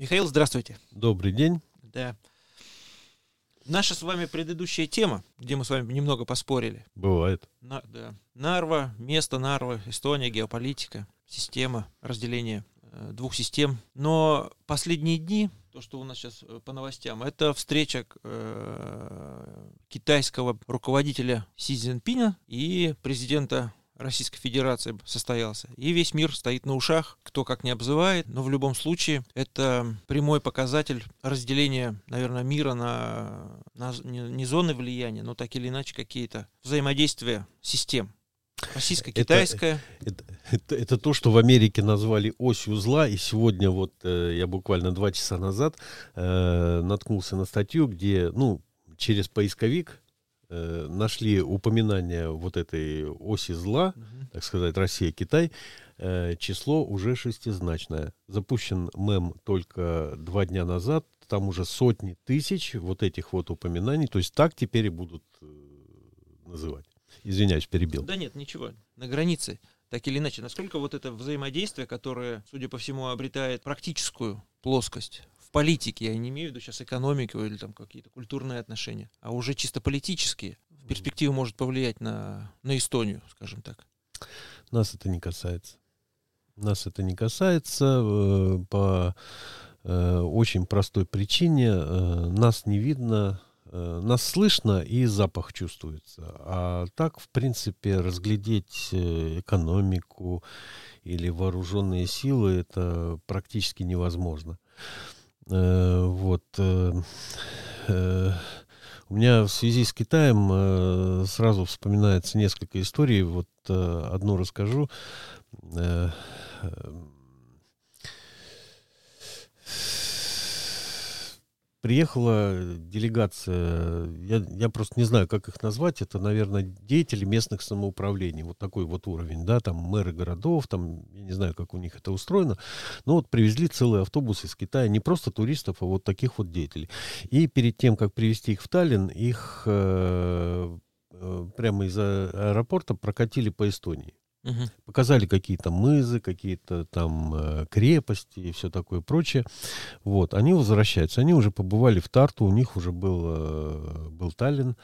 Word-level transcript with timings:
Михаил, 0.00 0.26
здравствуйте. 0.26 0.78
Добрый 0.92 1.30
день. 1.30 1.60
Да. 1.82 2.16
Наша 3.66 3.94
с 3.94 4.00
вами 4.00 4.24
предыдущая 4.24 4.86
тема, 4.86 5.22
где 5.38 5.56
мы 5.56 5.64
с 5.66 5.68
вами 5.68 5.92
немного 5.92 6.24
поспорили. 6.24 6.86
Бывает. 6.94 7.46
На, 7.60 7.82
да. 7.82 8.14
Нарва, 8.32 8.94
место 8.96 9.38
Нарвы, 9.38 9.78
Эстония, 9.84 10.30
геополитика, 10.30 11.06
система 11.26 11.86
разделения 12.00 12.64
э, 12.80 13.10
двух 13.12 13.34
систем. 13.34 13.76
Но 13.92 14.50
последние 14.64 15.18
дни, 15.18 15.50
то, 15.70 15.82
что 15.82 16.00
у 16.00 16.04
нас 16.04 16.16
сейчас 16.16 16.44
э, 16.44 16.60
по 16.64 16.72
новостям, 16.72 17.22
это 17.22 17.52
встреча 17.52 18.06
э, 18.24 19.68
китайского 19.88 20.58
руководителя 20.66 21.46
Си 21.56 21.76
Цзиньпина 21.76 22.38
и 22.46 22.94
президента 23.02 23.70
Российской 24.00 24.38
Федерации 24.38 24.98
состоялся. 25.04 25.68
И 25.76 25.92
весь 25.92 26.14
мир 26.14 26.34
стоит 26.34 26.66
на 26.66 26.74
ушах, 26.74 27.18
кто 27.22 27.44
как 27.44 27.64
не 27.64 27.70
обзывает, 27.70 28.26
но 28.28 28.42
в 28.42 28.50
любом 28.50 28.74
случае 28.74 29.24
это 29.34 29.94
прямой 30.06 30.40
показатель 30.40 31.04
разделения, 31.22 32.00
наверное, 32.06 32.42
мира 32.42 32.74
на, 32.74 33.62
на 33.74 33.92
не 34.02 34.44
зоны 34.46 34.74
влияния, 34.74 35.22
но 35.22 35.34
так 35.34 35.54
или 35.54 35.68
иначе 35.68 35.94
какие-то 35.94 36.48
взаимодействия 36.62 37.46
систем. 37.60 38.12
Российско-китайская. 38.74 39.80
Это, 40.00 40.24
это, 40.24 40.38
это, 40.50 40.76
это 40.76 40.98
то, 40.98 41.12
что 41.12 41.30
в 41.30 41.38
Америке 41.38 41.82
назвали 41.82 42.34
осью 42.38 42.76
зла, 42.76 43.08
и 43.08 43.16
сегодня 43.16 43.70
вот 43.70 43.92
э, 44.02 44.34
я 44.36 44.46
буквально 44.46 44.92
два 44.92 45.12
часа 45.12 45.38
назад 45.38 45.76
э, 46.14 46.80
наткнулся 46.82 47.36
на 47.36 47.46
статью, 47.46 47.86
где, 47.88 48.30
ну, 48.34 48.60
через 48.96 49.28
поисковик 49.28 49.99
э, 50.50 50.86
нашли 50.88 51.40
упоминание 51.40 52.30
вот 52.30 52.56
этой 52.56 53.08
оси 53.08 53.52
зла, 53.52 53.94
угу. 53.96 54.26
так 54.32 54.44
сказать, 54.44 54.76
Россия-Китай, 54.76 55.52
э, 55.98 56.36
число 56.36 56.84
уже 56.84 57.16
шестизначное. 57.16 58.12
Запущен 58.28 58.90
мем 58.94 59.34
только 59.44 60.14
два 60.18 60.44
дня 60.44 60.64
назад, 60.64 61.06
там 61.26 61.48
уже 61.48 61.64
сотни 61.64 62.16
тысяч 62.24 62.74
вот 62.74 63.02
этих 63.02 63.32
вот 63.32 63.50
упоминаний, 63.50 64.08
то 64.08 64.18
есть 64.18 64.34
так 64.34 64.54
теперь 64.54 64.86
и 64.86 64.90
будут 64.90 65.22
э, 65.40 65.46
называть. 66.46 66.86
Извиняюсь, 67.22 67.66
перебил. 67.66 68.02
Да 68.02 68.16
нет, 68.16 68.34
ничего, 68.34 68.72
на 68.96 69.06
границе. 69.06 69.60
Так 69.88 70.06
или 70.06 70.18
иначе, 70.18 70.42
насколько 70.42 70.78
вот 70.78 70.94
это 70.94 71.10
взаимодействие, 71.10 71.86
которое, 71.86 72.44
судя 72.48 72.68
по 72.68 72.78
всему, 72.78 73.08
обретает 73.08 73.62
практическую 73.62 74.42
плоскость 74.62 75.24
политике, 75.50 76.06
я 76.06 76.16
не 76.16 76.28
имею 76.30 76.48
в 76.48 76.50
виду 76.50 76.60
сейчас 76.60 76.80
экономику 76.80 77.44
или 77.44 77.56
там 77.56 77.72
какие-то 77.72 78.10
культурные 78.10 78.60
отношения, 78.60 79.10
а 79.20 79.32
уже 79.32 79.54
чисто 79.54 79.80
политические, 79.80 80.58
в 80.70 80.86
перспективе 80.86 81.30
может 81.32 81.56
повлиять 81.56 82.00
на, 82.00 82.52
на 82.62 82.76
Эстонию, 82.76 83.22
скажем 83.30 83.62
так. 83.62 83.86
Нас 84.70 84.94
это 84.94 85.08
не 85.08 85.20
касается. 85.20 85.76
Нас 86.56 86.86
это 86.86 87.02
не 87.02 87.16
касается 87.16 88.02
э, 88.02 88.58
по 88.68 89.14
э, 89.82 90.18
очень 90.18 90.66
простой 90.66 91.06
причине. 91.06 91.68
Э, 91.68 92.26
нас 92.28 92.66
не 92.66 92.78
видно, 92.78 93.40
нас 93.72 94.24
слышно 94.24 94.80
и 94.80 95.04
запах 95.04 95.52
чувствуется. 95.52 96.34
А 96.40 96.86
так, 96.96 97.20
в 97.20 97.28
принципе, 97.28 98.00
разглядеть 98.00 98.88
экономику 98.92 100.42
или 101.04 101.28
вооруженные 101.28 102.08
силы 102.08 102.50
это 102.50 103.20
практически 103.26 103.84
невозможно. 103.84 104.58
Э, 105.50 106.04
вот. 106.06 106.44
Э, 106.58 106.92
э, 107.88 108.30
у 109.08 109.16
меня 109.16 109.42
в 109.42 109.48
связи 109.48 109.84
с 109.84 109.92
Китаем 109.92 111.26
сразу 111.26 111.64
вспоминается 111.64 112.38
несколько 112.38 112.80
историй. 112.80 113.22
Вот 113.22 113.48
одну 113.66 114.36
расскажу 114.36 114.88
приехала 121.80 122.76
делегация, 122.78 124.06
я, 124.20 124.44
я 124.48 124.68
просто 124.68 124.94
не 124.98 125.04
знаю, 125.04 125.26
как 125.26 125.48
их 125.48 125.62
назвать, 125.62 126.02
это, 126.02 126.18
наверное, 126.18 126.62
деятели 126.62 127.24
местных 127.24 127.62
самоуправлений, 127.62 128.42
вот 128.42 128.58
такой 128.58 128.84
вот 128.84 129.06
уровень, 129.06 129.44
да, 129.44 129.60
там 129.60 129.76
мэры 129.76 130.12
городов, 130.12 130.68
там, 130.68 131.04
я 131.12 131.22
не 131.22 131.32
знаю, 131.32 131.54
как 131.54 131.74
у 131.74 131.78
них 131.78 131.96
это 131.96 132.12
устроено, 132.12 132.58
но 133.06 133.14
вот 133.14 133.28
привезли 133.28 133.68
целый 133.68 134.02
автобус 134.02 134.44
из 134.44 134.54
Китая, 134.54 134.88
не 134.88 135.00
просто 135.00 135.30
туристов, 135.30 135.78
а 135.80 135.86
вот 135.86 136.04
таких 136.04 136.38
вот 136.38 136.50
деятелей. 136.50 136.90
И 137.30 137.46
перед 137.46 137.76
тем, 137.76 137.96
как 137.96 138.12
привезти 138.12 138.52
их 138.52 138.62
в 138.62 138.68
Таллин, 138.68 139.08
их 139.08 139.62
э, 139.66 140.78
э, 141.12 141.48
прямо 141.56 141.86
из 141.86 141.96
аэропорта 141.98 142.94
прокатили 142.94 143.48
по 143.48 143.68
Эстонии. 143.68 144.14
Угу. 144.42 144.70
Показали 144.86 145.26
какие-то 145.26 145.70
мызы, 145.70 146.18
какие-то 146.18 146.86
там 146.86 147.34
э, 147.34 147.66
крепости 147.70 148.40
и 148.40 148.52
все 148.52 148.70
такое 148.70 149.02
прочее. 149.02 149.44
Вот, 150.02 150.32
они 150.32 150.54
возвращаются. 150.54 151.20
Они 151.20 151.34
уже 151.34 151.50
побывали 151.50 152.00
в 152.00 152.08
Тарту, 152.08 152.46
у 152.46 152.52
них 152.52 152.74
уже 152.76 152.90
был, 152.90 153.20
э, 153.24 154.08
был 154.10 154.32
Таллин. 154.32 154.76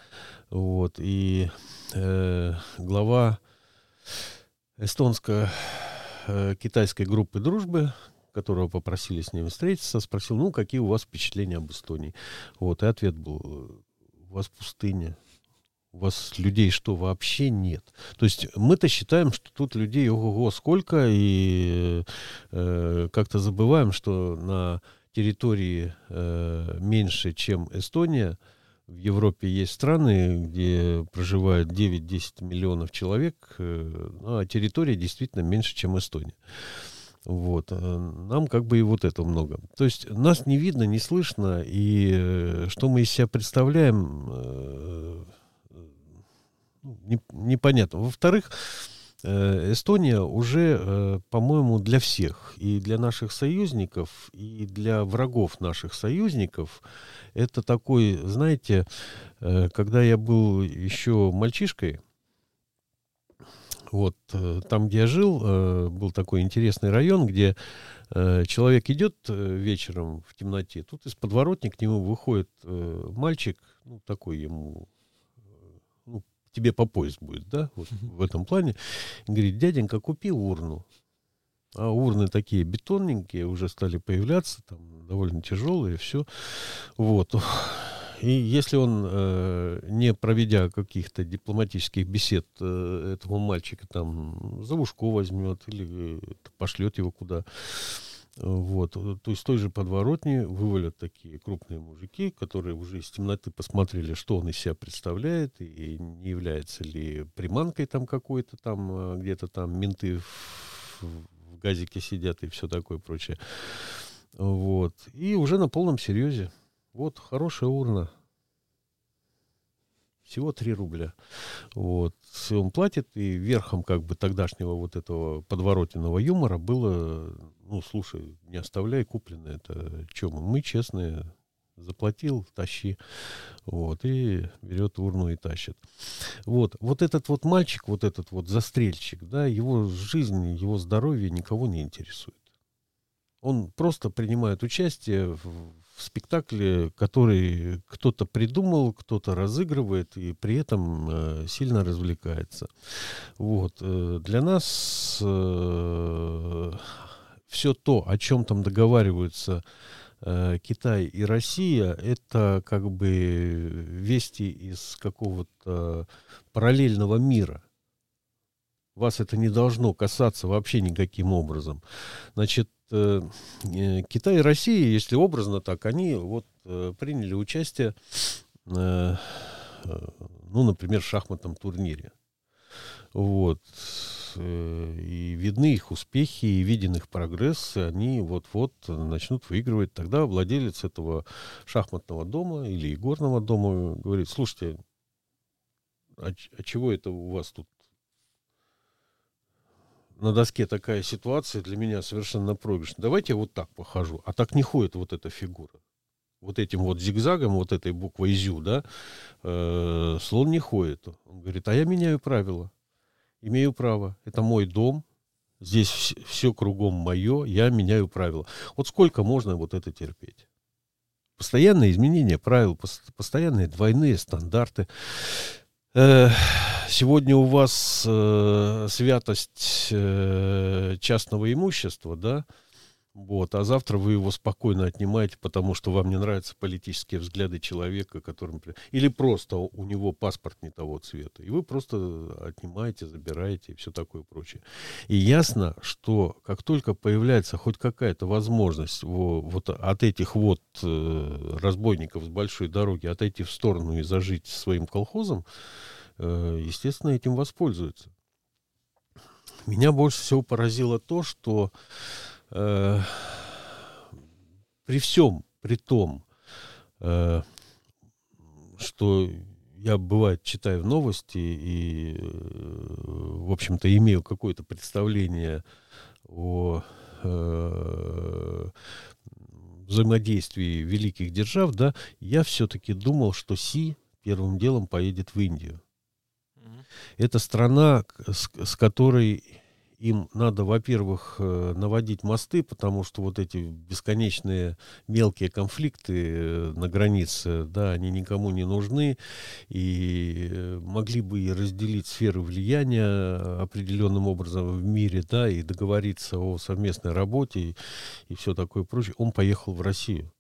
Вот, 0.51 0.97
и 0.99 1.51
э, 1.95 2.53
глава 2.77 3.39
эстонско-китайской 4.77 7.05
э, 7.05 7.07
группы 7.07 7.41
дружбы, 7.41 7.95
которого 8.33 8.69
попросили 8.69 9.23
с 9.23 9.33
ними 9.33 9.49
встретиться, 9.49 10.01
спросил, 10.01 10.37
ну, 10.37 10.53
какие 10.53 10.81
у 10.81 10.87
вас 10.87 11.05
впечатления 11.05 11.57
об 11.57 11.71
Эстонии? 11.71 12.15
Вот, 12.61 12.83
и 12.83 12.87
ответ 12.87 13.17
был, 13.17 13.83
у 14.29 14.35
вас 14.35 14.51
пустыня 14.51 15.17
у 15.93 15.99
вас 15.99 16.39
людей 16.39 16.71
что, 16.71 16.95
вообще 16.95 17.51
нет? 17.51 17.93
То 18.17 18.25
есть 18.25 18.49
мы-то 18.57 18.89
считаем, 18.89 19.33
что 19.33 19.51
тут 19.53 19.75
людей 19.75 20.09
ого-го 20.09 20.51
сколько, 20.51 21.07
и 21.09 22.03
э, 22.51 23.09
как-то 23.13 23.39
забываем, 23.39 23.93
что 23.93 24.37
на 24.37 24.81
территории 25.13 25.95
э, 26.09 26.79
меньше, 26.81 27.33
чем 27.33 27.69
Эстония, 27.73 28.39
в 28.87 28.97
Европе 28.97 29.49
есть 29.49 29.73
страны, 29.73 30.47
где 30.47 31.05
проживает 31.13 31.73
9-10 31.73 32.45
миллионов 32.45 32.93
человек, 32.93 33.35
э, 33.59 34.09
ну, 34.21 34.39
а 34.39 34.47
территория 34.47 34.95
действительно 34.95 35.43
меньше, 35.43 35.75
чем 35.75 35.99
Эстония. 35.99 36.35
Вот. 37.25 37.73
Э, 37.73 38.13
нам 38.29 38.47
как 38.47 38.65
бы 38.65 38.79
и 38.79 38.83
вот 38.83 39.05
это 39.05 39.25
много. 39.25 39.59
То 39.77 39.85
есть 39.85 40.09
нас 40.09 40.47
не 40.47 40.57
видно, 40.57 40.85
не 40.85 41.01
слышно, 41.01 41.65
и 41.67 42.13
э, 42.15 42.67
что 42.69 42.89
мы 42.89 43.01
из 43.01 43.11
себя 43.11 43.27
представляем, 43.27 45.27
не, 47.05 47.21
непонятно. 47.33 48.01
Во-вторых, 48.01 48.51
э, 49.25 49.73
Эстония 49.73 50.21
уже, 50.21 50.79
э, 50.81 51.21
по-моему, 51.31 51.79
для 51.79 51.99
всех, 51.99 52.55
и 52.59 52.81
для 52.81 52.99
наших 52.99 53.33
союзников, 53.33 54.31
и 54.33 54.67
для 54.67 55.05
врагов 55.05 55.61
наших 55.61 55.95
союзников, 55.95 56.83
это 57.35 57.63
такой, 57.63 58.19
знаете, 58.23 58.87
э, 59.41 59.69
когда 59.71 60.03
я 60.03 60.17
был 60.17 60.63
еще 60.63 61.31
мальчишкой, 61.33 62.01
вот 63.93 64.17
там, 64.69 64.89
где 64.89 64.99
я 64.99 65.07
жил, 65.07 65.39
был 65.91 66.11
такой 66.11 66.41
интересный 66.41 66.91
район, 66.91 67.25
где 67.25 67.57
человек 68.11 68.91
идет 68.91 69.15
вечером 69.29 70.25
в 70.27 70.35
темноте, 70.35 70.83
тут 70.83 71.07
из 71.07 71.15
подворотни 71.15 71.69
к 71.69 71.81
нему 71.81 72.03
выходит 72.03 72.51
мальчик, 72.65 73.57
ну, 73.85 74.01
такой 74.05 74.39
ему 74.39 74.89
тебе 76.57 76.73
по 76.73 76.87
пояс 76.87 77.19
будет, 77.21 77.49
да, 77.51 77.71
вот 77.77 77.89
в 77.91 78.23
этом 78.23 78.47
плане. 78.47 78.75
И 79.29 79.33
говорит, 79.33 79.59
дяденька, 79.59 80.01
купи 80.01 80.31
урну. 80.31 80.87
А 81.75 81.91
урны 81.91 82.29
такие 82.29 82.65
бетонненькие 82.65 83.47
уже 83.47 83.69
стали 83.69 83.99
появляться, 83.99 84.63
там 84.67 85.07
довольно 85.07 85.43
тяжелые, 85.43 85.99
все. 85.99 86.25
Вот. 86.97 87.35
И 88.23 88.31
если 88.31 88.77
он, 88.77 89.07
э, 89.07 89.81
не 89.91 90.15
проведя 90.15 90.71
каких-то 90.71 91.23
дипломатических 91.23 92.07
бесед, 92.09 92.47
э, 92.61 93.13
этого 93.13 93.37
мальчика 93.37 93.87
там 93.87 94.65
за 94.65 94.75
ушко 94.75 95.11
возьмет 95.11 95.63
или 95.67 96.19
пошлет 96.57 96.97
его 96.97 97.11
куда, 97.13 97.45
вот. 98.37 98.93
То 98.93 99.31
есть 99.31 99.45
той 99.45 99.57
же 99.57 99.71
подворотни 99.71 100.41
вывалят 100.41 100.99
такие 100.99 101.39
крупные 101.39 101.81
мужики, 101.81 102.31
которые 102.31 102.75
уже 102.75 102.99
из 102.99 103.11
темноты 103.11 103.51
посмотрели, 103.51 104.15
что 104.15 104.39
он 104.39 104.49
из 104.49 104.59
себя 104.59 104.75
представляет, 104.75 105.61
и 105.61 105.97
не 105.99 106.31
является 106.31 106.85
ли 106.85 107.25
приманкой 107.35 107.87
там 107.87 108.07
какой-то 108.07 108.57
там, 108.57 108.91
а, 108.93 109.17
где-то 109.17 109.49
там 109.49 109.79
менты 109.79 110.19
в, 110.19 111.03
в 111.03 111.59
газике 111.59 112.01
сидят 112.01 112.43
и 112.43 112.49
все 112.49 112.69
такое 112.69 112.99
прочее. 112.99 113.39
Вот. 114.35 114.95
И 115.15 115.35
уже 115.35 115.57
на 115.57 115.69
полном 115.69 115.99
серьезе. 115.99 116.53
Вот, 116.93 117.19
хорошая 117.19 117.71
урна. 117.71 118.11
Всего 120.27 120.53
3 120.53 120.73
рубля. 120.75 121.15
Вот. 121.75 122.17
Он 122.51 122.71
платит, 122.71 123.09
и 123.15 123.37
верхом 123.37 123.85
как 123.85 124.03
бы 124.03 124.17
тогдашнего 124.17 124.75
вот 124.75 124.97
этого 124.97 125.43
подворотенного 125.43 126.19
юмора 126.19 126.59
было, 126.59 127.33
ну, 127.63 127.81
слушай, 127.81 128.37
не 128.43 128.57
оставляй 128.57 129.05
куплено 129.05 129.49
это. 129.49 130.07
Чем 130.13 130.33
мы 130.33 130.63
честные, 130.63 131.33
заплатил, 131.77 132.45
тащи. 132.55 132.99
Вот, 133.67 134.05
и 134.05 134.49
берет 134.63 134.99
урну 134.99 135.29
и 135.29 135.37
тащит. 135.37 135.77
Вот, 136.45 136.77
вот 136.81 137.03
этот 137.03 137.29
вот 137.29 137.45
мальчик, 137.45 137.87
вот 137.87 138.03
этот 138.03 138.33
вот 138.33 138.49
застрельщик, 138.49 139.23
да, 139.23 139.47
его 139.47 139.87
жизнь, 139.87 140.57
его 140.57 140.77
здоровье 140.79 141.31
никого 141.31 141.69
не 141.69 141.83
интересует. 141.83 142.37
Он 143.47 143.71
просто 143.71 144.11
принимает 144.11 144.65
участие 144.65 145.29
в, 145.29 145.73
в 145.95 146.03
спектакле, 146.03 146.91
который 146.97 147.81
кто-то 147.87 148.27
придумал, 148.27 148.93
кто-то 148.93 149.37
разыгрывает 149.37 150.17
и 150.17 150.33
при 150.33 150.57
этом 150.57 151.09
э, 151.09 151.47
сильно 151.47 151.85
развлекается. 151.85 152.67
Вот. 153.39 153.77
Э, 153.81 154.19
для 154.21 154.43
нас 154.43 155.21
э, 155.23 156.73
все 157.47 157.73
то, 157.75 158.05
о 158.09 158.19
чем 158.19 158.45
там 158.45 158.65
договариваются 158.65 159.63
э, 160.23 160.59
Китай 160.61 161.05
и 161.05 161.25
Россия, 161.25 161.93
это 161.93 162.65
как 162.67 162.91
бы 162.91 163.09
вести 163.09 164.51
из 164.51 164.97
какого-то 164.99 166.09
параллельного 166.53 167.15
мира. 167.19 167.63
Вас 168.97 169.21
это 169.21 169.37
не 169.37 169.51
должно 169.51 169.93
касаться 169.93 170.49
вообще 170.49 170.81
никаким 170.81 171.35
образом. 171.35 171.83
Значит, 172.35 172.71
э, 172.91 173.21
э, 173.65 174.03
Китай 174.09 174.37
и 174.37 174.41
Россия, 174.41 174.87
если 174.89 175.17
образно 175.17 175.61
так, 175.61 175.85
они 175.85 176.15
вот 176.15 176.47
э, 176.65 176.95
приняли 176.99 177.35
участие, 177.35 177.95
ну, 178.65 179.19
например, 180.51 181.01
в 181.01 181.07
шахматном 181.07 181.55
турнире. 181.55 182.11
Вот. 183.13 183.61
И 184.35 185.37
видны 185.39 185.75
их 185.75 185.93
успехи, 185.93 186.47
и 186.47 186.63
виден 186.63 186.97
их 186.97 187.09
прогресс, 187.09 187.77
и 187.77 187.81
они 187.81 188.21
вот-вот 188.21 188.73
начнут 188.89 189.49
выигрывать. 189.49 189.95
Тогда 189.95 190.27
владелец 190.27 190.83
этого 190.83 191.25
шахматного 191.65 192.25
дома 192.25 192.69
или 192.69 192.93
игорного 192.93 193.41
дома 193.41 193.95
говорит, 193.95 194.29
слушайте, 194.29 194.81
а, 196.17 196.33
а 196.59 196.63
чего 196.65 196.93
это 196.93 197.11
у 197.11 197.31
вас 197.31 197.53
тут 197.53 197.69
на 200.17 200.33
доске 200.33 200.67
такая 200.67 201.03
ситуация 201.03 201.63
для 201.63 201.77
меня 201.77 202.03
совершенно 202.03 202.55
проигрышная. 202.55 203.03
Давайте 203.03 203.33
я 203.33 203.37
вот 203.37 203.53
так 203.53 203.69
похожу. 203.75 204.23
А 204.25 204.33
так 204.33 204.55
не 204.55 204.63
ходит 204.63 204.95
вот 204.95 205.13
эта 205.13 205.31
фигура. 205.31 205.81
Вот 206.41 206.59
этим 206.59 206.81
вот 206.81 207.01
зигзагом, 207.01 207.55
вот 207.55 207.73
этой 207.73 207.93
буквой 207.93 208.33
«зю», 208.35 208.61
да, 208.61 208.85
э, 209.43 210.19
слон 210.21 210.51
не 210.51 210.59
ходит. 210.59 211.07
Он 211.25 211.41
говорит, 211.41 211.67
а 211.69 211.75
я 211.75 211.85
меняю 211.85 212.19
правила. 212.19 212.71
Имею 213.41 213.73
право. 213.73 214.17
Это 214.25 214.43
мой 214.43 214.67
дом. 214.67 215.05
Здесь 215.61 215.89
все, 215.89 216.15
все 216.27 216.53
кругом 216.53 216.95
мое. 216.95 217.45
Я 217.45 217.71
меняю 217.71 218.09
правила. 218.09 218.47
Вот 218.77 218.89
сколько 218.89 219.23
можно 219.23 219.57
вот 219.57 219.73
это 219.73 219.93
терпеть? 219.93 220.49
Постоянные 221.37 221.91
изменения 221.91 222.39
правил, 222.39 222.79
постоянные 223.17 223.67
двойные 223.67 224.17
стандарты. 224.17 224.89
Сегодня 225.97 227.35
у 227.37 227.45
вас 227.45 228.05
э, 228.07 228.87
святость 228.91 229.89
э, 229.91 230.97
частного 231.01 231.51
имущества, 231.51 232.17
да, 232.17 232.45
вот, 233.17 233.55
а 233.55 233.65
завтра 233.65 233.97
вы 233.97 234.13
его 234.13 234.31
спокойно 234.31 234.85
отнимаете, 234.85 235.39
потому 235.41 235.73
что 235.73 235.91
вам 235.91 236.11
не 236.11 236.19
нравятся 236.19 236.55
политические 236.55 237.19
взгляды 237.19 237.59
человека, 237.59 238.21
которым... 238.21 238.61
Или 238.91 239.09
просто 239.09 239.57
у 239.57 239.85
него 239.85 240.13
паспорт 240.13 240.59
не 240.61 240.69
того 240.69 240.99
цвета. 240.99 241.43
И 241.43 241.49
вы 241.49 241.63
просто 241.63 241.97
отнимаете, 242.43 243.07
забираете 243.07 243.73
и 243.73 243.75
все 243.75 243.91
такое 243.91 244.23
прочее. 244.23 244.63
И 245.09 245.17
ясно, 245.17 245.75
что 245.81 246.37
как 246.45 246.63
только 246.63 246.93
появляется 246.93 247.57
хоть 247.57 247.79
какая-то 247.79 248.27
возможность 248.27 249.03
вот 249.03 249.71
от 249.71 250.03
этих 250.03 250.35
вот 250.35 250.61
э, 250.83 251.57
разбойников 251.59 252.23
с 252.23 252.29
большой 252.29 252.69
дороги 252.69 253.07
отойти 253.07 253.45
в 253.45 253.51
сторону 253.51 253.99
и 253.99 254.03
зажить 254.03 254.47
своим 254.47 254.87
колхозом, 254.87 255.47
э, 256.19 256.61
естественно, 256.63 257.13
этим 257.13 257.35
воспользуются. 257.35 258.11
Меня 259.65 259.91
больше 259.91 260.21
всего 260.21 260.43
поразило 260.43 260.99
то, 260.99 261.23
что 261.23 261.73
э, 262.51 263.01
при 264.85 264.99
всем, 264.99 265.45
при 265.61 265.77
том, 265.77 266.25
э, 267.01 267.43
что 268.79 269.31
я 269.77 269.99
бывает 269.99 270.43
читаю 270.43 270.85
новости 270.85 271.39
и, 271.39 272.17
э, 272.19 272.23
в 272.25 273.53
общем-то, 273.53 273.95
имею 273.97 274.23
какое-то 274.23 274.65
представление 274.65 275.63
о 276.29 276.83
э, 277.23 278.71
взаимодействии 279.87 280.83
великих 280.83 281.31
держав, 281.31 281.75
да, 281.75 281.95
я 282.21 282.43
все-таки 282.43 282.93
думал, 282.93 283.33
что 283.33 283.57
Си 283.57 283.97
первым 284.23 284.59
делом 284.59 284.89
поедет 284.89 285.35
в 285.35 285.41
Индию. 285.41 285.81
Mm-hmm. 286.57 286.85
Это 287.19 287.39
страна, 287.39 288.05
с, 288.27 288.51
с 288.65 288.77
которой 288.77 289.45
им 289.99 290.29
надо, 290.35 290.65
во-первых, 290.65 291.37
э, 291.39 291.73
наводить 291.77 292.23
мосты, 292.23 292.63
потому 292.63 293.05
что 293.05 293.23
вот 293.23 293.39
эти 293.39 293.59
бесконечные 293.59 294.77
мелкие 295.09 295.51
конфликты 295.51 296.13
э, 296.15 296.73
на 296.77 296.89
границе, 296.89 297.65
да, 297.65 297.93
они 297.93 298.11
никому 298.11 298.51
не 298.51 298.65
нужны, 298.65 299.17
и 299.69 300.49
э, 300.51 300.79
могли 300.81 301.21
бы 301.21 301.41
и 301.41 301.53
разделить 301.53 302.07
сферы 302.07 302.41
влияния 302.41 303.61
определенным 303.63 304.29
образом 304.29 304.69
в 304.69 304.85
мире, 304.85 305.23
да, 305.29 305.49
и 305.49 305.63
договориться 305.63 306.39
о 306.39 306.59
совместной 306.59 307.13
работе 307.13 307.61
и, 307.61 307.77
и 308.29 308.35
все 308.35 308.55
такое 308.55 308.85
прочее. 308.85 309.15
Он 309.19 309.33
поехал 309.33 309.73
в 309.75 309.81
Россию. 309.81 310.33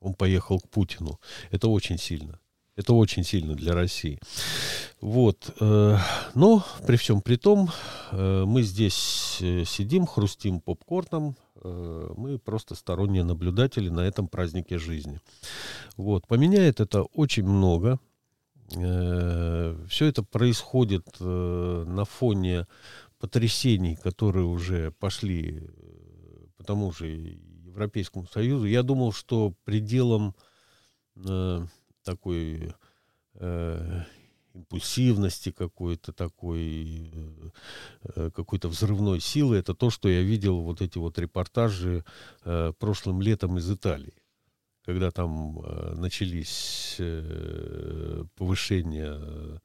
Он 0.00 0.14
поехал 0.14 0.60
к 0.60 0.68
Путину. 0.68 1.20
Это 1.50 1.68
очень 1.68 1.98
сильно. 1.98 2.40
Это 2.76 2.92
очень 2.92 3.24
сильно 3.24 3.54
для 3.54 3.72
России. 3.72 4.20
Вот. 5.00 5.54
Э, 5.60 5.96
но 6.34 6.62
при 6.86 6.96
всем 6.96 7.22
при 7.22 7.36
том, 7.36 7.70
э, 8.12 8.44
мы 8.46 8.62
здесь 8.62 9.38
э, 9.40 9.64
сидим, 9.64 10.06
хрустим 10.06 10.60
попкорном, 10.60 11.36
мы 11.64 12.38
просто 12.38 12.76
сторонние 12.76 13.24
наблюдатели 13.24 13.88
на 13.88 14.00
этом 14.00 14.28
празднике 14.28 14.78
жизни. 14.78 15.20
Вот. 15.96 16.28
Поменяет 16.28 16.80
это 16.80 17.02
очень 17.02 17.44
много. 17.44 17.98
Все 18.68 20.06
это 20.06 20.22
происходит 20.22 21.18
на 21.18 22.04
фоне 22.04 22.68
потрясений, 23.18 23.96
которые 23.96 24.44
уже 24.44 24.92
пошли 24.92 25.68
по 26.56 26.62
тому 26.62 26.92
же 26.92 27.08
Европейскому 27.64 28.28
Союзу. 28.28 28.66
Я 28.66 28.84
думал, 28.84 29.12
что 29.12 29.54
пределом 29.64 30.36
такой 32.06 32.72
э, 33.34 34.02
импульсивности 34.54 35.50
какой-то 35.50 36.12
такой, 36.12 37.10
э, 38.14 38.30
какой-то 38.34 38.68
взрывной 38.68 39.20
силы, 39.20 39.56
это 39.56 39.74
то, 39.74 39.90
что 39.90 40.08
я 40.08 40.22
видел 40.22 40.60
вот 40.60 40.80
эти 40.80 40.98
вот 40.98 41.18
репортажи 41.18 42.04
э, 42.44 42.72
прошлым 42.78 43.20
летом 43.20 43.58
из 43.58 43.70
Италии 43.70 44.14
когда 44.86 45.10
там 45.10 45.58
э, 45.58 45.94
начались 45.96 46.94
э, 47.00 48.22
повышения 48.36 49.60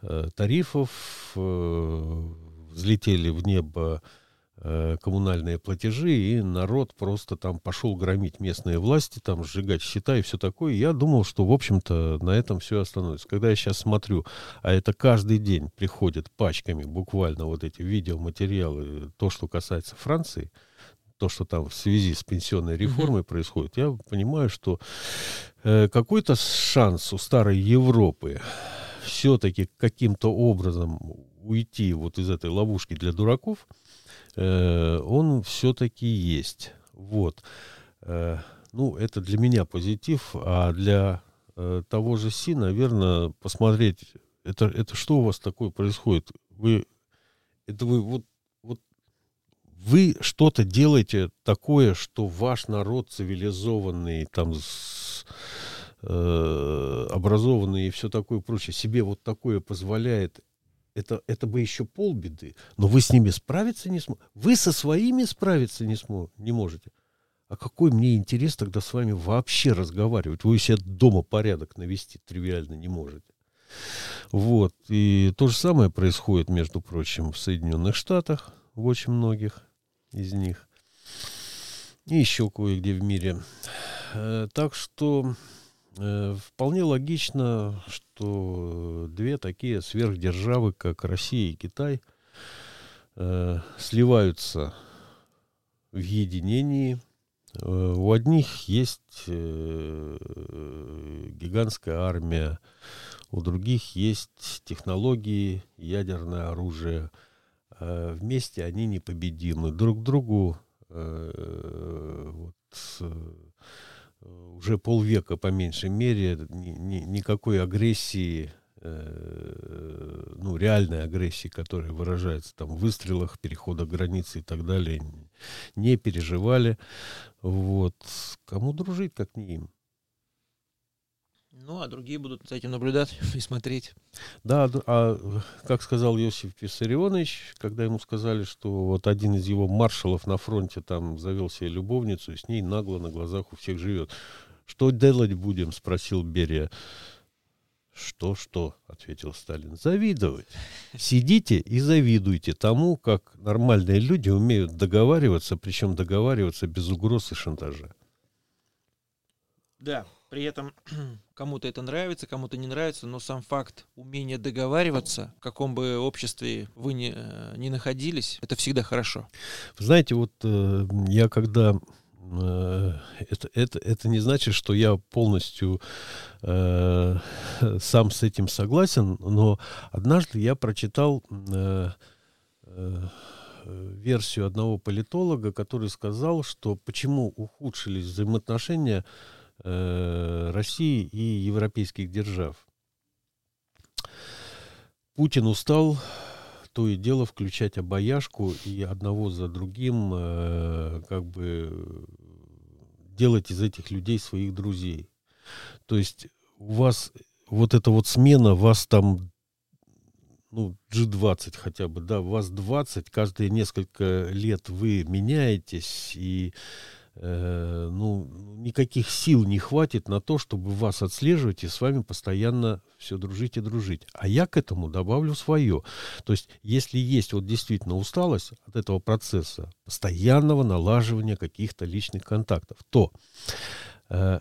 э, 0.00 0.28
тарифов, 0.34 1.32
э, 1.36 2.34
взлетели 2.70 3.28
в 3.28 3.46
небо 3.46 4.00
Э, 4.02 4.21
коммунальные 4.62 5.58
платежи, 5.58 6.12
и 6.12 6.40
народ 6.40 6.94
просто 6.94 7.36
там 7.36 7.58
пошел 7.58 7.96
громить 7.96 8.38
местные 8.38 8.78
власти, 8.78 9.18
там 9.18 9.42
сжигать 9.44 9.82
счета 9.82 10.16
и 10.16 10.22
все 10.22 10.38
такое. 10.38 10.74
Я 10.74 10.92
думал, 10.92 11.24
что, 11.24 11.44
в 11.44 11.52
общем-то, 11.52 12.18
на 12.22 12.30
этом 12.30 12.60
все 12.60 12.80
остановится. 12.80 13.26
Когда 13.26 13.50
я 13.50 13.56
сейчас 13.56 13.78
смотрю, 13.78 14.24
а 14.62 14.72
это 14.72 14.92
каждый 14.92 15.38
день 15.38 15.68
приходят 15.74 16.30
пачками 16.36 16.84
буквально 16.84 17.46
вот 17.46 17.64
эти 17.64 17.82
видеоматериалы, 17.82 19.10
то, 19.16 19.30
что 19.30 19.48
касается 19.48 19.96
Франции, 19.96 20.50
то, 21.18 21.28
что 21.28 21.44
там 21.44 21.68
в 21.68 21.74
связи 21.74 22.14
с 22.14 22.24
пенсионной 22.24 22.76
реформой 22.76 23.22
происходит, 23.24 23.76
я 23.76 23.96
понимаю, 24.08 24.48
что 24.48 24.80
э, 25.62 25.88
какой-то 25.88 26.34
шанс 26.34 27.12
у 27.12 27.18
старой 27.18 27.58
Европы 27.58 28.40
все-таки 29.04 29.68
каким-то 29.76 30.32
образом 30.32 31.00
уйти 31.42 31.92
вот 31.92 32.18
из 32.18 32.30
этой 32.30 32.50
ловушки 32.50 32.94
для 32.94 33.12
дураков– 33.12 33.66
Э, 34.36 34.98
он 34.98 35.42
все-таки 35.42 36.06
есть. 36.06 36.72
Вот. 36.92 37.42
Э, 38.02 38.38
ну, 38.72 38.96
это 38.96 39.20
для 39.20 39.38
меня 39.38 39.64
позитив, 39.64 40.30
а 40.34 40.72
для 40.72 41.22
э, 41.56 41.82
того 41.88 42.16
же 42.16 42.30
Си, 42.30 42.54
наверное, 42.54 43.30
посмотреть, 43.40 44.14
это, 44.44 44.66
это 44.66 44.96
что 44.96 45.18
у 45.18 45.22
вас 45.22 45.38
такое 45.38 45.70
происходит? 45.70 46.30
Вы, 46.50 46.86
это 47.66 47.84
вы 47.84 48.00
вот, 48.00 48.24
вы 49.64 50.16
что-то 50.20 50.64
делаете 50.64 51.30
такое, 51.42 51.94
что 51.94 52.26
ваш 52.26 52.68
народ 52.68 53.10
цивилизованный, 53.10 54.26
там, 54.26 54.54
с, 54.54 55.26
э, 56.02 57.06
образованный 57.10 57.88
и 57.88 57.90
все 57.90 58.08
такое 58.08 58.40
прочее, 58.40 58.72
себе 58.72 59.02
вот 59.02 59.22
такое 59.22 59.60
позволяет 59.60 60.40
это, 60.94 61.22
это 61.26 61.46
бы 61.46 61.60
еще 61.60 61.84
полбеды, 61.84 62.54
но 62.76 62.86
вы 62.86 63.00
с 63.00 63.10
ними 63.10 63.30
справиться 63.30 63.90
не 63.90 64.00
сможете. 64.00 64.26
Вы 64.34 64.56
со 64.56 64.72
своими 64.72 65.24
справиться 65.24 65.86
не, 65.86 65.96
смо 65.96 66.30
не 66.36 66.52
можете. 66.52 66.90
А 67.48 67.56
какой 67.56 67.90
мне 67.90 68.16
интерес 68.16 68.56
тогда 68.56 68.80
с 68.80 68.92
вами 68.92 69.12
вообще 69.12 69.72
разговаривать? 69.72 70.44
Вы 70.44 70.58
себе 70.58 70.78
дома 70.78 71.22
порядок 71.22 71.76
навести 71.76 72.18
тривиально 72.24 72.74
не 72.74 72.88
можете. 72.88 73.26
Вот. 74.30 74.74
И 74.88 75.32
то 75.36 75.48
же 75.48 75.56
самое 75.56 75.90
происходит, 75.90 76.48
между 76.48 76.80
прочим, 76.80 77.32
в 77.32 77.38
Соединенных 77.38 77.94
Штатах, 77.94 78.54
в 78.74 78.86
очень 78.86 79.12
многих 79.12 79.68
из 80.12 80.32
них. 80.32 80.68
и 82.06 82.16
еще 82.16 82.50
кое-где 82.50 82.94
в 82.94 83.02
мире. 83.02 83.42
Э, 84.14 84.48
так 84.52 84.74
что 84.74 85.36
вполне 85.94 86.82
логично, 86.82 87.82
что 87.86 89.06
две 89.10 89.38
такие 89.38 89.82
сверхдержавы, 89.82 90.72
как 90.72 91.04
Россия 91.04 91.52
и 91.52 91.56
Китай, 91.56 92.00
э, 93.16 93.58
сливаются 93.78 94.74
в 95.92 95.98
единении. 95.98 97.00
У 97.60 98.10
одних 98.12 98.66
есть 98.66 99.26
гигантская 101.36 101.98
армия, 101.98 102.58
у 103.30 103.42
других 103.42 103.94
есть 103.94 104.62
технологии, 104.64 105.62
ядерное 105.76 106.48
оружие. 106.48 107.10
Вместе 107.78 108.64
они 108.64 108.86
непобедимы. 108.86 109.70
Друг 109.70 110.02
другу 110.02 110.56
вот, 110.88 112.56
уже 114.24 114.78
полвека, 114.78 115.36
по 115.36 115.48
меньшей 115.48 115.90
мере, 115.90 116.46
ни, 116.48 116.70
ни, 116.70 117.00
никакой 117.00 117.60
агрессии, 117.60 118.52
э, 118.80 120.34
ну, 120.36 120.56
реальной 120.56 121.02
агрессии, 121.02 121.48
которая 121.48 121.92
выражается 121.92 122.54
там 122.54 122.68
в 122.68 122.78
выстрелах, 122.78 123.38
переходах 123.40 123.88
границы 123.88 124.38
и 124.38 124.42
так 124.42 124.64
далее, 124.64 125.02
не 125.74 125.96
переживали. 125.96 126.78
Вот. 127.40 127.96
Кому 128.44 128.72
дружить, 128.72 129.14
как 129.14 129.36
не 129.36 129.54
им? 129.54 129.70
Ну, 131.52 131.80
а 131.80 131.86
другие 131.86 132.18
будут 132.18 132.42
за 132.48 132.56
этим 132.56 132.70
наблюдать 132.70 133.18
и 133.34 133.40
смотреть. 133.40 133.94
Да, 134.42 134.70
а 134.86 135.40
как 135.64 135.82
сказал 135.82 136.16
Иосиф 136.18 136.52
Виссарионович, 136.60 137.54
когда 137.58 137.84
ему 137.84 137.98
сказали, 137.98 138.44
что 138.44 138.86
вот 138.86 139.06
один 139.06 139.34
из 139.34 139.46
его 139.46 139.68
маршалов 139.68 140.26
на 140.26 140.38
фронте 140.38 140.80
там 140.80 141.18
завел 141.18 141.50
себе 141.50 141.68
любовницу 141.68 142.32
и 142.32 142.36
с 142.36 142.48
ней 142.48 142.62
нагло 142.62 142.98
на 142.98 143.10
глазах 143.10 143.52
у 143.52 143.56
всех 143.56 143.78
живет. 143.78 144.10
Что 144.64 144.90
делать 144.90 145.34
будем? 145.34 145.72
спросил 145.72 146.22
Берия. 146.22 146.70
Что, 147.92 148.34
что, 148.34 148.74
ответил 148.86 149.34
Сталин. 149.34 149.76
Завидовать. 149.76 150.48
Сидите 150.96 151.58
и 151.58 151.78
завидуйте 151.78 152.54
тому, 152.54 152.96
как 152.96 153.34
нормальные 153.36 154.00
люди 154.00 154.30
умеют 154.30 154.76
договариваться, 154.78 155.58
причем 155.58 155.94
договариваться 155.94 156.66
без 156.66 156.88
угроз 156.88 157.30
и 157.32 157.34
шантажа. 157.34 157.94
Да, 159.82 160.06
при 160.30 160.44
этом 160.44 160.72
кому-то 161.34 161.68
это 161.68 161.82
нравится, 161.82 162.26
кому-то 162.26 162.56
не 162.56 162.66
нравится, 162.66 163.06
но 163.06 163.20
сам 163.20 163.42
факт 163.42 163.86
умения 163.96 164.38
договариваться, 164.38 165.34
в 165.38 165.40
каком 165.40 165.74
бы 165.74 165.98
обществе 165.98 166.68
вы 166.74 166.94
ни, 166.94 167.12
э, 167.14 167.54
ни 167.56 167.68
находились, 167.68 168.38
это 168.42 168.56
всегда 168.56 168.82
хорошо. 168.82 169.28
Вы 169.78 169.84
знаете, 169.84 170.14
вот 170.14 170.32
э, 170.44 170.86
я 171.08 171.28
когда 171.28 171.78
Э, 172.32 172.92
это, 173.28 173.48
это, 173.54 173.78
это 173.78 174.08
не 174.08 174.18
значит, 174.20 174.54
что 174.54 174.72
я 174.72 174.96
полностью 174.96 175.80
э, 176.42 177.16
сам 177.80 178.10
с 178.10 178.22
этим 178.22 178.48
согласен, 178.48 179.16
но 179.20 179.58
однажды 179.90 180.38
я 180.38 180.54
прочитал 180.54 181.22
э, 181.30 181.90
э, 182.64 183.08
версию 183.64 184.46
одного 184.46 184.78
политолога, 184.78 185.52
который 185.52 185.88
сказал, 185.88 186.42
что 186.42 186.76
почему 186.76 187.32
ухудшились 187.36 188.06
взаимоотношения 188.06 189.04
России 189.64 191.04
и 191.04 191.20
европейских 191.20 192.10
держав. 192.10 192.66
Путин 195.14 195.46
устал 195.46 195.98
то 196.72 196.88
и 196.88 196.96
дело 196.96 197.26
включать 197.26 197.76
обаяшку 197.78 198.54
и 198.64 198.82
одного 198.82 199.30
за 199.30 199.48
другим 199.48 200.12
э, 200.14 201.02
как 201.08 201.24
бы 201.24 202.06
делать 203.10 203.50
из 203.50 203.60
этих 203.60 203.90
людей 203.90 204.18
своих 204.18 204.54
друзей. 204.54 205.10
То 205.86 205.98
есть 205.98 206.28
у 206.56 206.72
вас 206.72 207.12
вот 207.48 207.74
эта 207.74 207.90
вот 207.90 208.06
смена, 208.06 208.54
вас 208.54 208.86
там 208.86 209.30
ну, 210.50 210.76
G20 210.90 211.56
хотя 211.56 211.88
бы, 211.88 212.00
да, 212.00 212.20
вас 212.20 212.50
20, 212.50 213.10
каждые 213.10 213.50
несколько 213.50 214.28
лет 214.30 214.68
вы 214.68 215.04
меняетесь, 215.04 216.12
и 216.14 216.54
Э, 217.16 217.88
ну, 217.92 218.26
никаких 218.56 219.10
сил 219.10 219.44
не 219.44 219.58
хватит 219.58 220.08
на 220.08 220.20
то, 220.20 220.38
чтобы 220.38 220.70
вас 220.70 221.02
отслеживать 221.02 221.62
и 221.62 221.68
с 221.68 221.80
вами 221.80 222.02
постоянно 222.02 222.82
все 222.96 223.18
дружить 223.18 223.58
и 223.58 223.60
дружить. 223.60 224.06
А 224.14 224.26
я 224.26 224.46
к 224.46 224.56
этому 224.56 224.88
добавлю 224.88 225.34
свое. 225.34 225.82
То 226.24 226.32
есть, 226.32 226.48
если 226.62 226.98
есть 226.98 227.34
вот 227.34 227.44
действительно 227.44 227.96
усталость 227.96 228.52
от 228.66 228.76
этого 228.76 228.98
процесса, 228.98 229.70
постоянного 229.84 230.62
налаживания 230.62 231.36
каких-то 231.36 231.84
личных 231.84 232.24
контактов, 232.24 232.78
то 232.88 233.12
э, 234.08 234.40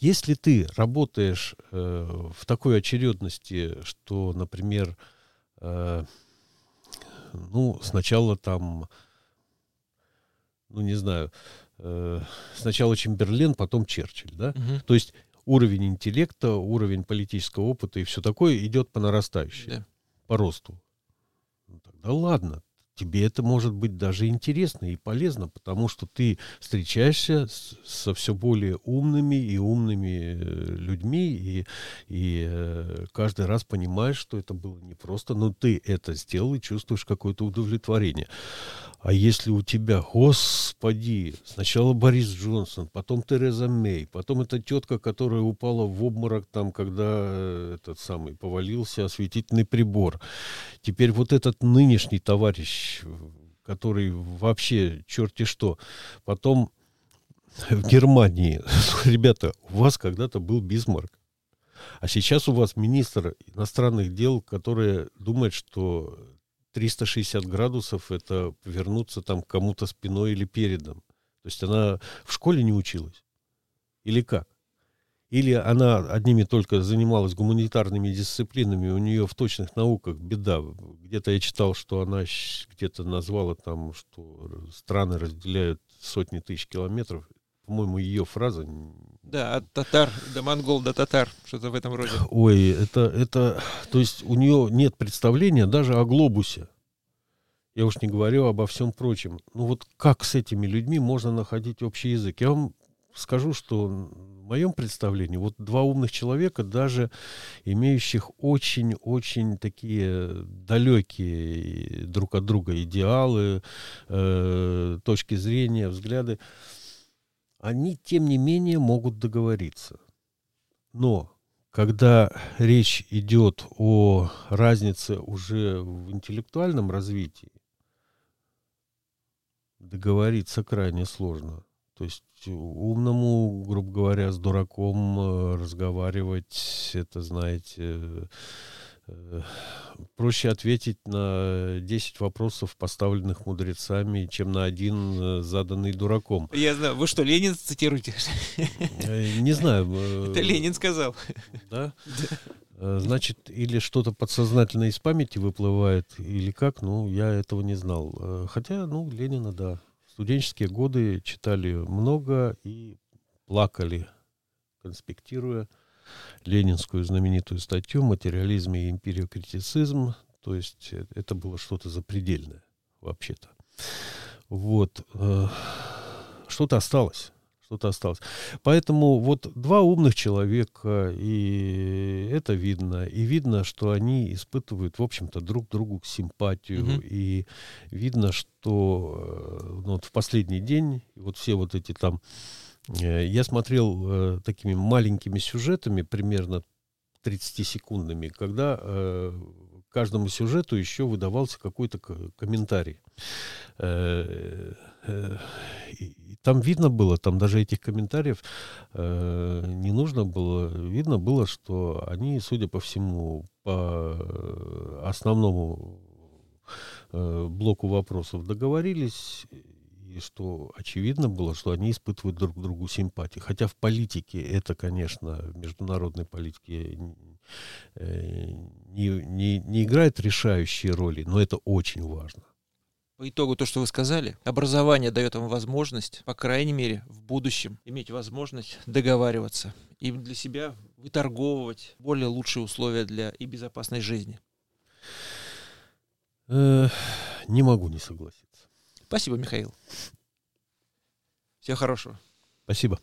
если 0.00 0.34
ты 0.34 0.66
работаешь 0.76 1.54
э, 1.70 2.30
в 2.36 2.46
такой 2.46 2.78
очередности, 2.78 3.78
что, 3.84 4.32
например, 4.32 4.96
э, 5.60 6.04
ну, 7.32 7.78
сначала 7.82 8.36
там, 8.36 8.88
ну, 10.68 10.80
не 10.80 10.94
знаю, 10.94 11.30
э, 11.78 12.20
сначала 12.54 12.96
Чемберлен, 12.96 13.54
потом 13.54 13.86
Черчилль, 13.86 14.34
да? 14.34 14.50
Угу. 14.50 14.80
То 14.86 14.94
есть 14.94 15.14
уровень 15.44 15.86
интеллекта, 15.86 16.54
уровень 16.54 17.04
политического 17.04 17.64
опыта 17.64 18.00
и 18.00 18.04
все 18.04 18.20
такое 18.20 18.58
идет 18.58 18.90
по 18.90 19.00
нарастающей, 19.00 19.70
да. 19.70 19.86
по 20.26 20.36
росту. 20.36 20.80
Ну, 21.66 21.80
тогда 21.80 22.12
ладно, 22.12 22.62
тебе 22.98 23.24
это 23.24 23.42
может 23.42 23.72
быть 23.72 23.96
даже 23.96 24.26
интересно 24.26 24.86
и 24.86 24.96
полезно, 24.96 25.48
потому 25.48 25.88
что 25.88 26.06
ты 26.06 26.38
встречаешься 26.60 27.46
с, 27.46 27.76
со 27.84 28.14
все 28.14 28.34
более 28.34 28.78
умными 28.84 29.36
и 29.36 29.56
умными 29.58 30.36
э, 30.38 30.76
людьми, 30.76 31.28
и, 31.28 31.66
и 32.08 32.46
э, 32.48 33.04
каждый 33.12 33.46
раз 33.46 33.64
понимаешь, 33.64 34.18
что 34.18 34.38
это 34.38 34.54
было 34.54 34.78
непросто, 34.80 35.34
но 35.34 35.52
ты 35.52 35.80
это 35.84 36.14
сделал 36.14 36.54
и 36.54 36.60
чувствуешь 36.60 37.04
какое-то 37.04 37.44
удовлетворение. 37.44 38.28
А 39.00 39.12
если 39.12 39.50
у 39.50 39.62
тебя, 39.62 40.02
господи, 40.02 41.36
сначала 41.44 41.92
Борис 41.92 42.30
Джонсон, 42.30 42.88
потом 42.88 43.22
Тереза 43.22 43.68
Мей, 43.68 44.08
потом 44.08 44.40
эта 44.40 44.60
тетка, 44.60 44.98
которая 44.98 45.40
упала 45.40 45.86
в 45.86 46.02
обморок 46.02 46.46
там, 46.46 46.72
когда 46.72 47.04
э, 47.04 47.76
этот 47.76 48.00
самый 48.00 48.34
повалился 48.34 49.04
осветительный 49.04 49.64
прибор. 49.64 50.20
Теперь 50.80 51.12
вот 51.12 51.32
этот 51.32 51.62
нынешний 51.62 52.18
товарищ, 52.18 53.02
который 53.62 54.10
вообще 54.10 55.02
черти 55.06 55.44
что. 55.44 55.78
Потом 56.24 56.70
в 57.70 57.88
Германии, 57.88 58.62
ребята, 59.04 59.52
у 59.70 59.78
вас 59.78 59.98
когда-то 59.98 60.40
был 60.40 60.60
Бисмарк. 60.60 61.18
А 62.00 62.08
сейчас 62.08 62.48
у 62.48 62.52
вас 62.52 62.76
министр 62.76 63.34
иностранных 63.46 64.14
дел, 64.14 64.40
который 64.40 65.08
думает, 65.18 65.52
что 65.52 66.18
360 66.72 67.44
градусов 67.46 68.10
это 68.12 68.54
повернуться 68.62 69.22
там 69.22 69.42
кому-то 69.42 69.86
спиной 69.86 70.32
или 70.32 70.44
передом. 70.44 71.02
То 71.42 71.46
есть 71.46 71.62
она 71.62 72.00
в 72.24 72.32
школе 72.32 72.62
не 72.62 72.72
училась? 72.72 73.24
Или 74.04 74.22
как? 74.22 74.48
Или 75.30 75.52
она 75.52 75.98
одними 75.98 76.44
только 76.44 76.80
занималась 76.80 77.34
гуманитарными 77.34 78.10
дисциплинами, 78.10 78.88
у 78.88 78.98
нее 78.98 79.26
в 79.26 79.34
точных 79.34 79.76
науках 79.76 80.16
беда. 80.16 80.62
Где-то 81.02 81.32
я 81.32 81.40
читал, 81.40 81.74
что 81.74 82.00
она 82.00 82.22
где-то 82.72 83.04
назвала 83.04 83.54
там, 83.54 83.92
что 83.92 84.66
страны 84.72 85.18
разделяют 85.18 85.82
сотни 86.00 86.38
тысяч 86.38 86.66
километров. 86.66 87.28
По-моему, 87.66 87.98
ее 87.98 88.24
фраза... 88.24 88.66
Да, 89.22 89.56
от 89.56 89.70
татар 89.74 90.08
до 90.32 90.42
монгол 90.42 90.80
до 90.80 90.94
татар, 90.94 91.28
что-то 91.44 91.68
в 91.68 91.74
этом 91.74 91.94
роде. 91.94 92.12
Ой, 92.30 92.70
это, 92.70 93.00
это... 93.00 93.62
То 93.92 93.98
есть 93.98 94.24
у 94.24 94.34
нее 94.34 94.68
нет 94.70 94.96
представления 94.96 95.66
даже 95.66 95.94
о 95.94 96.06
глобусе. 96.06 96.68
Я 97.74 97.84
уж 97.84 98.00
не 98.00 98.08
говорю 98.08 98.46
обо 98.46 98.66
всем 98.66 98.92
прочем. 98.92 99.38
Ну 99.52 99.66
вот 99.66 99.86
как 99.98 100.24
с 100.24 100.34
этими 100.34 100.66
людьми 100.66 100.98
можно 100.98 101.30
находить 101.30 101.82
общий 101.82 102.08
язык? 102.08 102.40
Я 102.40 102.50
вам 102.50 102.72
скажу, 103.14 103.52
что 103.52 104.10
моем 104.48 104.72
представлении 104.72 105.36
вот 105.36 105.54
два 105.58 105.82
умных 105.82 106.10
человека, 106.10 106.64
даже 106.64 107.10
имеющих 107.64 108.30
очень-очень 108.38 109.58
такие 109.58 110.44
далекие 110.44 112.06
друг 112.06 112.34
от 112.34 112.44
друга 112.44 112.82
идеалы, 112.82 113.62
э, 114.08 114.98
точки 115.04 115.34
зрения, 115.36 115.88
взгляды, 115.88 116.38
они, 117.60 117.96
тем 117.96 118.26
не 118.28 118.38
менее, 118.38 118.78
могут 118.78 119.18
договориться. 119.18 119.98
Но 120.92 121.30
когда 121.70 122.30
речь 122.58 123.06
идет 123.10 123.66
о 123.70 124.30
разнице 124.48 125.18
уже 125.18 125.80
в 125.80 126.10
интеллектуальном 126.10 126.90
развитии, 126.90 127.52
договориться 129.78 130.64
крайне 130.64 131.04
сложно. 131.04 131.64
То 131.98 132.04
есть 132.04 132.22
умному, 132.46 133.64
грубо 133.66 133.90
говоря, 133.90 134.30
с 134.30 134.38
дураком 134.38 135.18
э, 135.18 135.56
разговаривать, 135.56 136.92
это, 136.94 137.20
знаете, 137.20 138.28
Э, 139.08 139.40
проще 140.16 140.50
ответить 140.50 140.98
на 141.06 141.80
10 141.80 142.20
вопросов, 142.20 142.76
поставленных 142.76 143.46
мудрецами, 143.46 144.28
чем 144.30 144.52
на 144.52 144.64
один 144.64 145.20
э, 145.20 145.42
заданный 145.42 145.92
дураком. 145.92 146.50
Я 146.52 146.74
знаю. 146.74 146.94
Вы 146.96 147.06
что, 147.06 147.22
Ленин 147.22 147.54
цитируете? 147.54 148.14
Не 149.40 149.52
знаю. 149.52 150.30
Это 150.30 150.40
Ленин 150.40 150.74
сказал. 150.74 151.16
Да? 151.70 151.94
Значит, 152.80 153.50
или 153.50 153.80
что-то 153.80 154.12
подсознательно 154.12 154.84
из 154.84 155.00
памяти 155.00 155.38
выплывает, 155.38 156.06
или 156.18 156.52
как, 156.52 156.80
ну, 156.80 157.08
я 157.08 157.28
этого 157.28 157.60
не 157.62 157.74
знал. 157.74 158.46
Хотя, 158.48 158.86
ну, 158.86 159.10
Ленина, 159.10 159.52
да. 159.52 159.80
Студенческие 160.18 160.68
годы 160.68 161.20
читали 161.20 161.74
много 161.74 162.56
и 162.64 162.96
плакали, 163.46 164.08
конспектируя 164.82 165.68
ленинскую 166.44 167.04
знаменитую 167.04 167.60
статью 167.60 168.02
«Материализм 168.02 168.74
и 168.74 168.90
империокритицизм». 168.90 170.16
То 170.42 170.56
есть 170.56 170.88
э, 170.90 171.06
это 171.14 171.36
было 171.36 171.56
что-то 171.56 171.88
запредельное 171.88 172.64
вообще-то. 173.00 173.48
Вот. 174.48 175.06
Э, 175.14 175.46
что-то 176.48 176.78
осталось. 176.78 177.30
Что-то 177.68 177.88
осталось. 177.88 178.18
Поэтому 178.62 179.20
вот 179.20 179.50
два 179.54 179.82
умных 179.82 180.14
человека, 180.14 181.12
и 181.14 182.28
это 182.32 182.54
видно. 182.54 183.04
И 183.04 183.22
видно, 183.22 183.62
что 183.62 183.90
они 183.90 184.32
испытывают, 184.32 184.98
в 184.98 185.02
общем-то, 185.02 185.40
друг 185.40 185.68
другу 185.68 186.00
симпатию. 186.04 186.84
Mm-hmm. 186.84 187.08
И 187.10 187.46
видно, 187.90 188.32
что 188.32 189.60
э, 189.60 189.82
ну, 189.84 189.92
вот 189.92 190.06
в 190.06 190.12
последний 190.12 190.60
день 190.60 191.02
вот 191.14 191.36
все 191.36 191.54
вот 191.54 191.74
эти 191.74 191.92
там 191.92 192.20
Э, 193.00 193.24
я 193.24 193.44
смотрел 193.44 194.04
э, 194.06 194.40
такими 194.44 194.74
маленькими 194.74 195.38
сюжетами, 195.38 196.02
примерно 196.02 196.62
30-секундными, 197.24 198.28
когда 198.28 198.78
э, 198.80 199.32
каждому 199.90 200.28
сюжету 200.28 200.76
еще 200.76 201.04
выдавался 201.04 201.58
какой-то 201.58 201.98
комментарий. 201.98 202.98
Э, 203.78 204.72
э, 205.06 205.36
там 206.42 206.60
видно 206.60 206.88
было, 206.88 207.16
там 207.16 207.38
даже 207.38 207.60
этих 207.60 207.80
комментариев 207.80 208.42
э, 208.94 209.64
не 209.66 209.92
нужно 209.92 210.24
было, 210.24 210.68
видно 210.68 211.18
было, 211.18 211.46
что 211.46 212.04
они, 212.06 212.40
судя 212.40 212.68
по 212.68 212.80
всему, 212.80 213.48
по 213.62 215.02
основному 215.04 216.00
блоку 217.10 217.88
вопросов 217.88 218.46
договорились 218.46 219.46
и 220.08 220.20
что 220.20 220.72
очевидно 220.74 221.28
было, 221.28 221.54
что 221.54 221.70
они 221.70 221.90
испытывают 221.90 222.36
друг 222.36 222.54
к 222.54 222.60
другу 222.60 222.88
симпатии. 222.88 223.40
Хотя 223.40 223.66
в 223.66 223.76
политике 223.76 224.40
это, 224.40 224.74
конечно, 224.74 225.36
в 225.52 225.56
международной 225.56 226.24
политике 226.24 226.98
э, 227.94 228.50
не, 228.86 229.08
не, 229.08 229.58
не 229.58 229.84
играет 229.84 230.20
решающие 230.20 230.92
роли, 230.92 231.24
но 231.24 231.40
это 231.40 231.58
очень 231.58 232.02
важно. 232.02 232.42
По 233.18 233.28
итогу 233.28 233.56
то, 233.56 233.66
что 233.66 233.80
вы 233.80 233.88
сказали, 233.88 234.38
образование 234.44 235.10
дает 235.10 235.34
вам 235.34 235.48
возможность, 235.48 236.22
по 236.24 236.34
крайней 236.34 236.72
мере, 236.72 237.02
в 237.08 237.20
будущем 237.20 237.80
иметь 237.84 238.12
возможность 238.12 238.78
договариваться 238.86 239.74
и 239.98 240.12
для 240.12 240.36
себя 240.36 240.76
выторговывать 240.96 241.96
более 241.98 242.28
лучшие 242.28 242.62
условия 242.62 243.04
для 243.04 243.30
и 243.30 243.44
безопасной 243.44 244.00
жизни. 244.00 244.38
Не 246.46 246.90
могу 247.48 247.88
не 247.88 247.98
согласиться. 247.98 248.68
Спасибо, 249.02 249.36
Михаил. 249.36 249.74
Всего 251.58 251.76
хорошего. 251.76 252.20
Спасибо. 252.62 253.00